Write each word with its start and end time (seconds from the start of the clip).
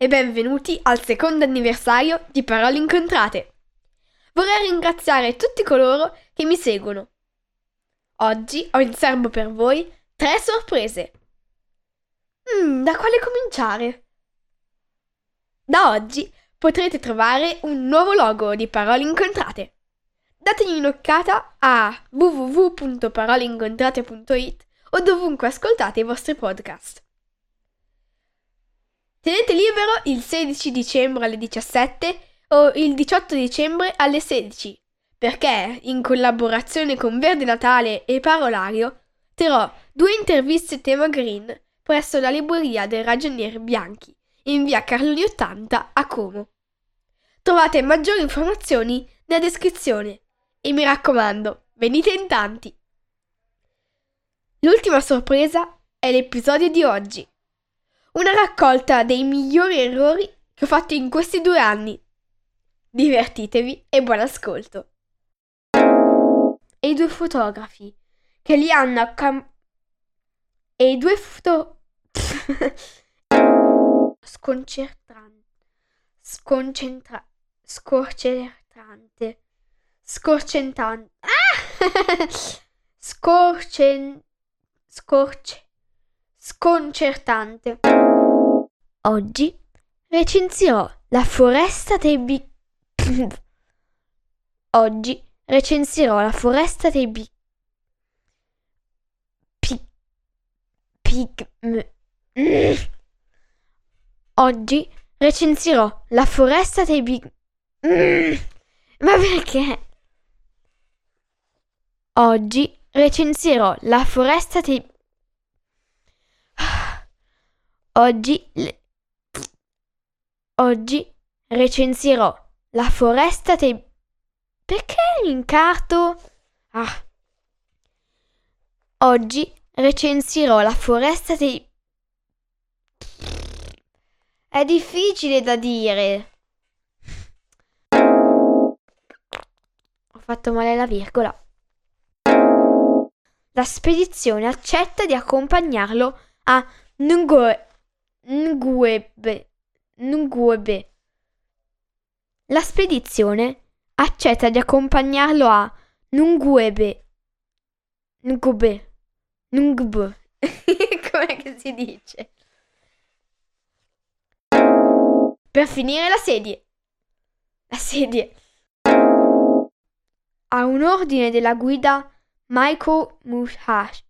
e 0.00 0.06
benvenuti 0.06 0.78
al 0.84 1.02
secondo 1.02 1.44
anniversario 1.44 2.24
di 2.30 2.44
Parole 2.44 2.76
Incontrate. 2.76 3.54
Vorrei 4.32 4.68
ringraziare 4.68 5.34
tutti 5.34 5.64
coloro 5.64 6.16
che 6.32 6.44
mi 6.44 6.54
seguono. 6.54 7.08
Oggi 8.18 8.68
ho 8.70 8.78
in 8.78 8.94
serbo 8.94 9.28
per 9.28 9.52
voi 9.52 9.92
tre 10.14 10.38
sorprese. 10.38 11.10
Mm, 12.54 12.84
da 12.84 12.96
quale 12.96 13.18
cominciare? 13.18 14.04
Da 15.64 15.90
oggi 15.90 16.32
potrete 16.56 17.00
trovare 17.00 17.58
un 17.62 17.88
nuovo 17.88 18.12
logo 18.12 18.54
di 18.54 18.68
Parole 18.68 19.02
Incontrate. 19.02 19.72
Dategli 20.38 20.78
un'occhiata 20.78 21.56
a 21.58 21.92
www.paroleincontrate.it 22.10 24.66
o 24.90 25.00
dovunque 25.00 25.48
ascoltate 25.48 25.98
i 25.98 26.04
vostri 26.04 26.36
podcast. 26.36 27.02
Tenete 29.28 29.52
libero 29.52 29.92
il 30.04 30.22
16 30.22 30.70
dicembre 30.70 31.26
alle 31.26 31.36
17 31.36 32.18
o 32.48 32.72
il 32.76 32.94
18 32.94 33.34
dicembre 33.34 33.92
alle 33.94 34.20
16, 34.20 34.82
perché 35.18 35.80
in 35.82 36.00
collaborazione 36.00 36.96
con 36.96 37.18
Verde 37.18 37.44
Natale 37.44 38.06
e 38.06 38.20
Parolario 38.20 39.02
terrò 39.34 39.70
due 39.92 40.14
interviste 40.18 40.80
tema 40.80 41.08
green 41.08 41.44
presso 41.82 42.18
la 42.20 42.30
libreria 42.30 42.86
del 42.86 43.04
Ragionier 43.04 43.60
Bianchi 43.60 44.16
in 44.44 44.64
via 44.64 44.82
Carloni 44.82 45.24
80 45.24 45.90
a 45.92 46.06
Como. 46.06 46.48
Trovate 47.42 47.82
maggiori 47.82 48.22
informazioni 48.22 49.06
nella 49.26 49.42
descrizione 49.42 50.22
e 50.58 50.72
mi 50.72 50.84
raccomando, 50.84 51.66
venite 51.74 52.14
in 52.14 52.26
tanti! 52.28 52.74
L'ultima 54.60 55.02
sorpresa 55.02 55.78
è 55.98 56.10
l'episodio 56.10 56.70
di 56.70 56.82
oggi 56.82 57.27
una 58.18 58.32
raccolta 58.32 59.04
dei 59.04 59.22
migliori 59.22 59.78
errori 59.78 60.28
che 60.52 60.64
ho 60.64 60.66
fatto 60.66 60.92
in 60.92 61.08
questi 61.08 61.40
due 61.40 61.60
anni. 61.60 61.96
Divertitevi 62.90 63.86
e 63.88 64.02
buon 64.02 64.18
ascolto. 64.18 64.88
E 66.80 66.88
i 66.88 66.94
due 66.94 67.08
fotografi 67.08 67.96
che 68.42 68.56
li 68.56 68.72
hanno 68.72 69.00
accam... 69.00 69.48
E 70.74 70.90
i 70.90 70.98
due 70.98 71.16
foto... 71.16 71.82
Sconcertante. 74.20 75.68
Sconcentra... 76.20 77.24
Scorcertante. 77.62 79.42
Scorcentante. 80.02 81.12
Ah! 81.20 82.26
Scorcen... 82.98 84.20
Scorce... 84.88 85.67
Sconcertante. 86.50 87.78
Oggi 89.02 89.54
recensirò 90.06 90.90
la 91.08 91.22
foresta 91.22 91.98
dei 91.98 92.16
big... 92.18 92.42
Oggi 94.70 95.22
recensirò 95.44 96.22
la 96.22 96.32
foresta 96.32 96.88
dei 96.88 97.06
big... 97.06 97.26
Pig... 99.58 99.80
Pig... 101.02 101.48
Oggi 104.34 104.90
recensirò 105.18 106.04
la 106.08 106.24
foresta 106.24 106.84
dei 106.84 107.02
big... 107.02 107.30
Ma 107.80 109.18
perché? 109.18 109.86
Oggi 112.14 112.74
recensirò 112.92 113.76
la 113.82 114.02
foresta 114.06 114.62
dei... 114.62 114.96
Oggi... 117.98 118.52
Oggi 120.60 121.14
recensirò 121.48 122.32
la 122.70 122.88
foresta 122.90 123.56
dei... 123.56 123.76
Perché 124.64 124.94
l'incarto? 125.24 126.16
Ah. 126.70 127.04
Oggi 128.98 129.52
recensirò 129.72 130.60
la 130.60 130.70
foresta 130.70 131.34
dei... 131.34 131.68
È 134.46 134.64
difficile 134.64 135.40
da 135.42 135.56
dire. 135.56 136.30
Ho 137.88 138.78
fatto 140.20 140.52
male 140.52 140.76
la 140.76 140.86
virgola. 140.86 141.46
La 143.52 143.64
spedizione 143.64 144.46
accetta 144.46 145.04
di 145.04 145.14
accompagnarlo 145.14 146.18
a 146.44 146.64
Nungoe 146.98 147.67
Nguebe. 148.30 149.48
Nguebe. 150.00 150.90
La 152.46 152.60
spedizione 152.60 153.62
accetta 153.94 154.50
di 154.50 154.58
accompagnarlo 154.58 155.46
a 155.46 155.72
Nguebe. 156.10 157.04
Ngube. 158.24 158.90
Com'è 161.10 161.36
che 161.36 161.58
si 161.58 161.72
dice? 161.72 162.32
Per 165.50 165.66
finire 165.66 166.10
la 166.10 166.16
sedie. 166.16 166.66
La 167.68 167.78
sedie. 167.78 168.34
A 170.48 170.64
un 170.66 170.82
ordine 170.82 171.30
della 171.30 171.54
guida 171.54 172.10
Michael 172.46 173.16
Mushash. 173.22 174.04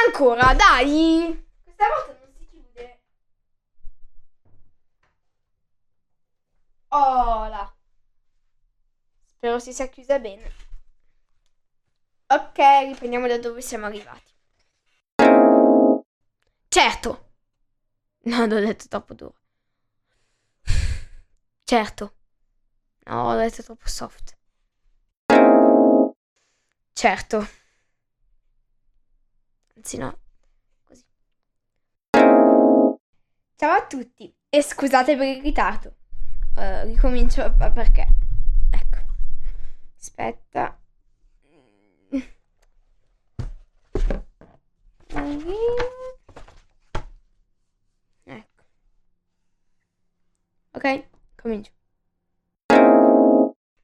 Ancora, 0.06 0.54
dai. 0.54 1.48
Questa 1.64 1.86
volta 1.88 2.18
non 2.20 2.34
si 2.38 2.48
chiude. 2.48 3.00
Oh 6.90 7.48
là. 7.48 7.59
Spero 9.40 9.58
si 9.60 9.72
sia 9.72 9.88
chiusa 9.88 10.20
bene. 10.20 10.52
Ok, 12.28 12.58
riprendiamo 12.88 13.26
da 13.26 13.38
dove 13.38 13.62
siamo 13.62 13.86
arrivati. 13.86 14.34
Certo. 16.68 17.32
No, 18.24 18.46
l'ho 18.46 18.60
detto 18.60 18.90
troppo 18.90 19.14
duro. 19.14 19.40
Certo. 21.64 22.16
No, 23.06 23.34
l'ho 23.34 23.40
detto 23.40 23.64
troppo 23.64 23.88
soft. 23.88 24.38
Certo. 26.92 27.48
Anzi 29.78 29.98
no, 30.00 30.20
così. 30.84 31.06
Ciao 33.56 33.72
a 33.72 33.88
tutti 33.88 34.36
e 34.50 34.62
scusate 34.62 35.16
per 35.16 35.28
il 35.28 35.42
ritardo. 35.42 35.96
Uh, 36.56 36.84
ricomincio 36.84 37.54
perché 37.54 38.20
Aspetta. 40.00 40.78
Ecco. 48.26 48.64
Ok, 50.74 51.04
comincio. 51.36 51.72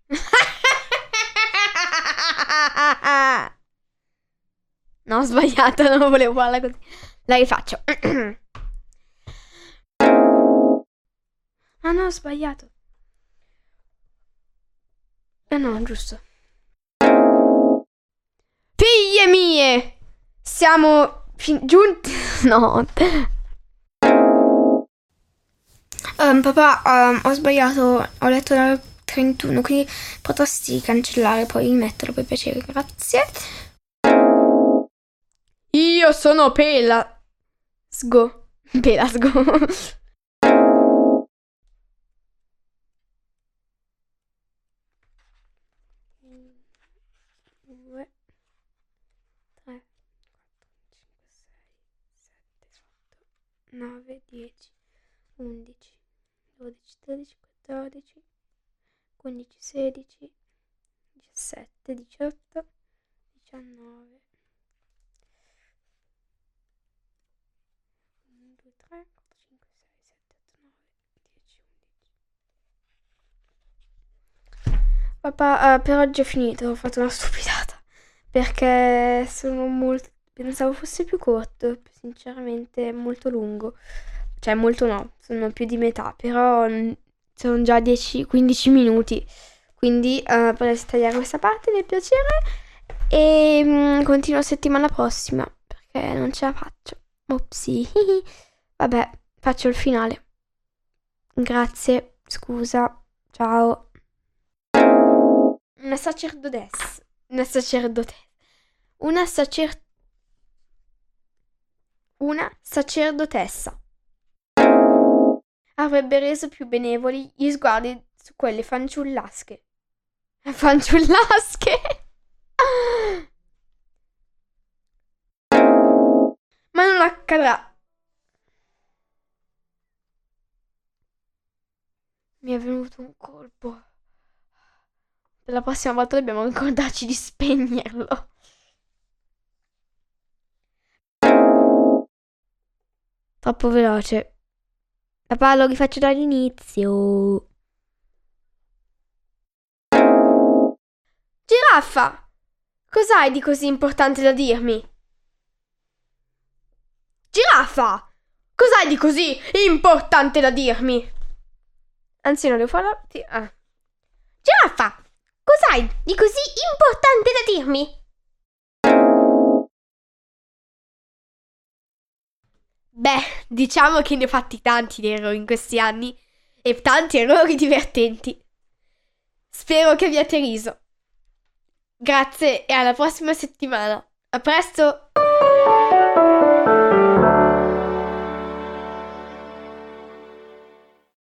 No, 5.08 5.20
ho 5.20 5.24
sbagliato, 5.24 5.84
non 5.98 6.10
volevo 6.10 6.34
farla 6.34 6.60
così. 6.60 6.76
La 7.26 7.38
rifaccio. 7.38 7.82
Ah 11.82 11.92
no, 11.92 12.06
ho 12.06 12.10
sbagliato. 12.10 12.70
Eh 15.56 15.58
no, 15.58 15.82
giusto. 15.84 16.20
Figlie 18.76 19.28
mie! 19.30 19.98
Siamo 20.42 21.28
giunti... 21.64 22.12
No. 22.44 22.86
Um, 26.18 26.42
papà, 26.42 26.82
um, 26.84 27.22
ho 27.24 27.34
sbagliato. 27.34 28.06
Ho 28.20 28.28
letto 28.28 28.54
la 28.54 28.78
31, 29.06 29.62
quindi 29.62 29.90
potresti 30.22 30.82
cancellare 30.82 31.46
poi 31.46 31.68
rimetterlo 31.68 32.14
per 32.14 32.26
piacere, 32.26 32.60
grazie. 32.60 33.26
Io 35.72 36.12
sono 36.12 36.52
Pela. 36.52 37.18
Sgo. 37.88 38.48
Pelasgo. 38.82 39.32
9, 53.72 54.22
10, 54.30 54.72
11, 55.38 55.76
12, 56.58 56.98
13, 57.02 57.38
14, 57.66 58.24
15, 59.18 59.56
16, 59.60 60.32
17, 61.14 61.94
18, 61.94 62.66
19. 63.34 64.22
1, 68.28 68.56
2, 68.56 68.72
3, 68.78 69.06
4, 69.14 69.40
5, 69.50 69.68
6, 69.80 70.02
7, 70.02 70.36
8, 70.36 70.58
9, 70.62 70.72
10, 71.34 71.62
11. 71.62 71.62
Papà, 75.20 75.76
uh, 75.76 75.82
per 75.82 75.98
oggi 75.98 76.22
è 76.22 76.24
finito, 76.24 76.70
ho 76.70 76.76
fatto 76.76 77.00
una 77.00 77.10
stupidata 77.10 77.82
perché 78.30 79.26
sono 79.30 79.66
molto 79.68 80.10
Pensavo 80.36 80.74
fosse 80.74 81.06
più 81.06 81.18
corto, 81.18 81.78
sinceramente 81.98 82.90
è 82.90 82.92
molto 82.92 83.30
lungo. 83.30 83.76
Cioè 84.38 84.54
molto 84.54 84.86
no, 84.86 85.14
sono 85.18 85.50
più 85.52 85.66
di 85.66 85.78
metà, 85.78 86.14
però 86.14 86.68
sono 87.34 87.62
già 87.62 87.80
10-15 87.80 88.70
minuti. 88.70 89.26
Quindi 89.76 90.22
uh, 90.28 90.52
potresti 90.52 90.92
tagliare 90.92 91.16
questa 91.16 91.40
parte 91.40 91.72
per 91.72 91.86
piacere. 91.86 92.28
E 93.08 93.62
um, 93.64 94.04
continuo 94.04 94.42
settimana 94.42 94.90
prossima, 94.90 95.50
perché 95.66 96.14
non 96.14 96.34
ce 96.34 96.46
la 96.48 96.54
faccio. 96.54 96.98
Opsi. 97.28 97.88
Vabbè, 98.76 99.10
faccio 99.40 99.70
il 99.70 99.76
finale. 99.76 100.26
Grazie, 101.34 102.18
scusa, 102.28 103.02
ciao. 103.32 103.92
Una 105.82 105.96
sacerdotessa. 105.96 107.02
Una 107.28 107.46
sacerdotessa. 107.46 108.24
Una 108.98 109.26
sacer... 109.26 109.84
Una 112.18 112.50
sacerdotessa. 112.62 113.78
Avrebbe 115.76 116.20
reso 116.20 116.48
più 116.48 116.66
benevoli 116.66 117.30
gli 117.36 117.52
sguardi 117.52 118.02
su 118.16 118.34
quelle 118.36 118.64
fanciullasche. 118.64 119.66
Fanciullasche? 120.40 122.08
Ma 126.72 126.86
non 126.86 127.02
accadrà. 127.02 127.76
Mi 132.40 132.54
è 132.54 132.60
venuto 132.60 133.02
un 133.02 133.14
colpo. 133.18 133.82
La 135.46 135.62
prossima 135.62 135.94
volta 135.94 136.18
dobbiamo 136.18 136.46
ricordarci 136.46 137.06
di 137.06 137.14
spegnerlo. 137.14 138.30
Troppo 143.46 143.70
veloce. 143.70 144.38
Papà, 145.28 145.54
lo 145.54 145.68
rifaccio 145.68 146.00
dall'inizio. 146.00 147.48
Giraffa! 151.46 152.28
Cos'hai 152.90 153.30
di 153.30 153.40
così 153.40 153.68
importante 153.68 154.24
da 154.24 154.32
dirmi? 154.32 154.84
Giraffa! 157.30 158.12
Cos'hai 158.56 158.88
di 158.88 158.98
così 158.98 159.40
importante 159.68 160.40
da 160.40 160.50
dirmi? 160.50 161.08
Anzi, 162.22 162.48
non 162.48 162.58
devo 162.58 162.70
farla. 162.70 163.00
Ah. 163.30 163.54
Giraffa! 164.42 165.04
Cos'hai 165.44 165.88
di 166.04 166.16
così 166.16 166.42
importante 166.74 167.30
da 167.32 167.54
dirmi? 167.54 168.05
Beh, 172.98 173.44
diciamo 173.50 174.00
che 174.02 174.16
ne 174.16 174.24
ho 174.24 174.28
fatti 174.28 174.62
tanti 174.62 175.02
di 175.02 175.10
errori 175.10 175.36
in 175.36 175.46
questi 175.46 175.78
anni 175.78 176.18
e 176.62 176.80
tanti 176.80 177.18
errori 177.18 177.56
divertenti. 177.56 178.42
Spero 179.50 179.96
che 179.96 180.06
abbiate 180.06 180.38
riso. 180.40 180.80
Grazie 181.98 182.66
e 182.66 182.72
alla 182.74 182.94
prossima 182.94 183.34
settimana. 183.34 184.02
A 184.30 184.40
presto! 184.40 185.12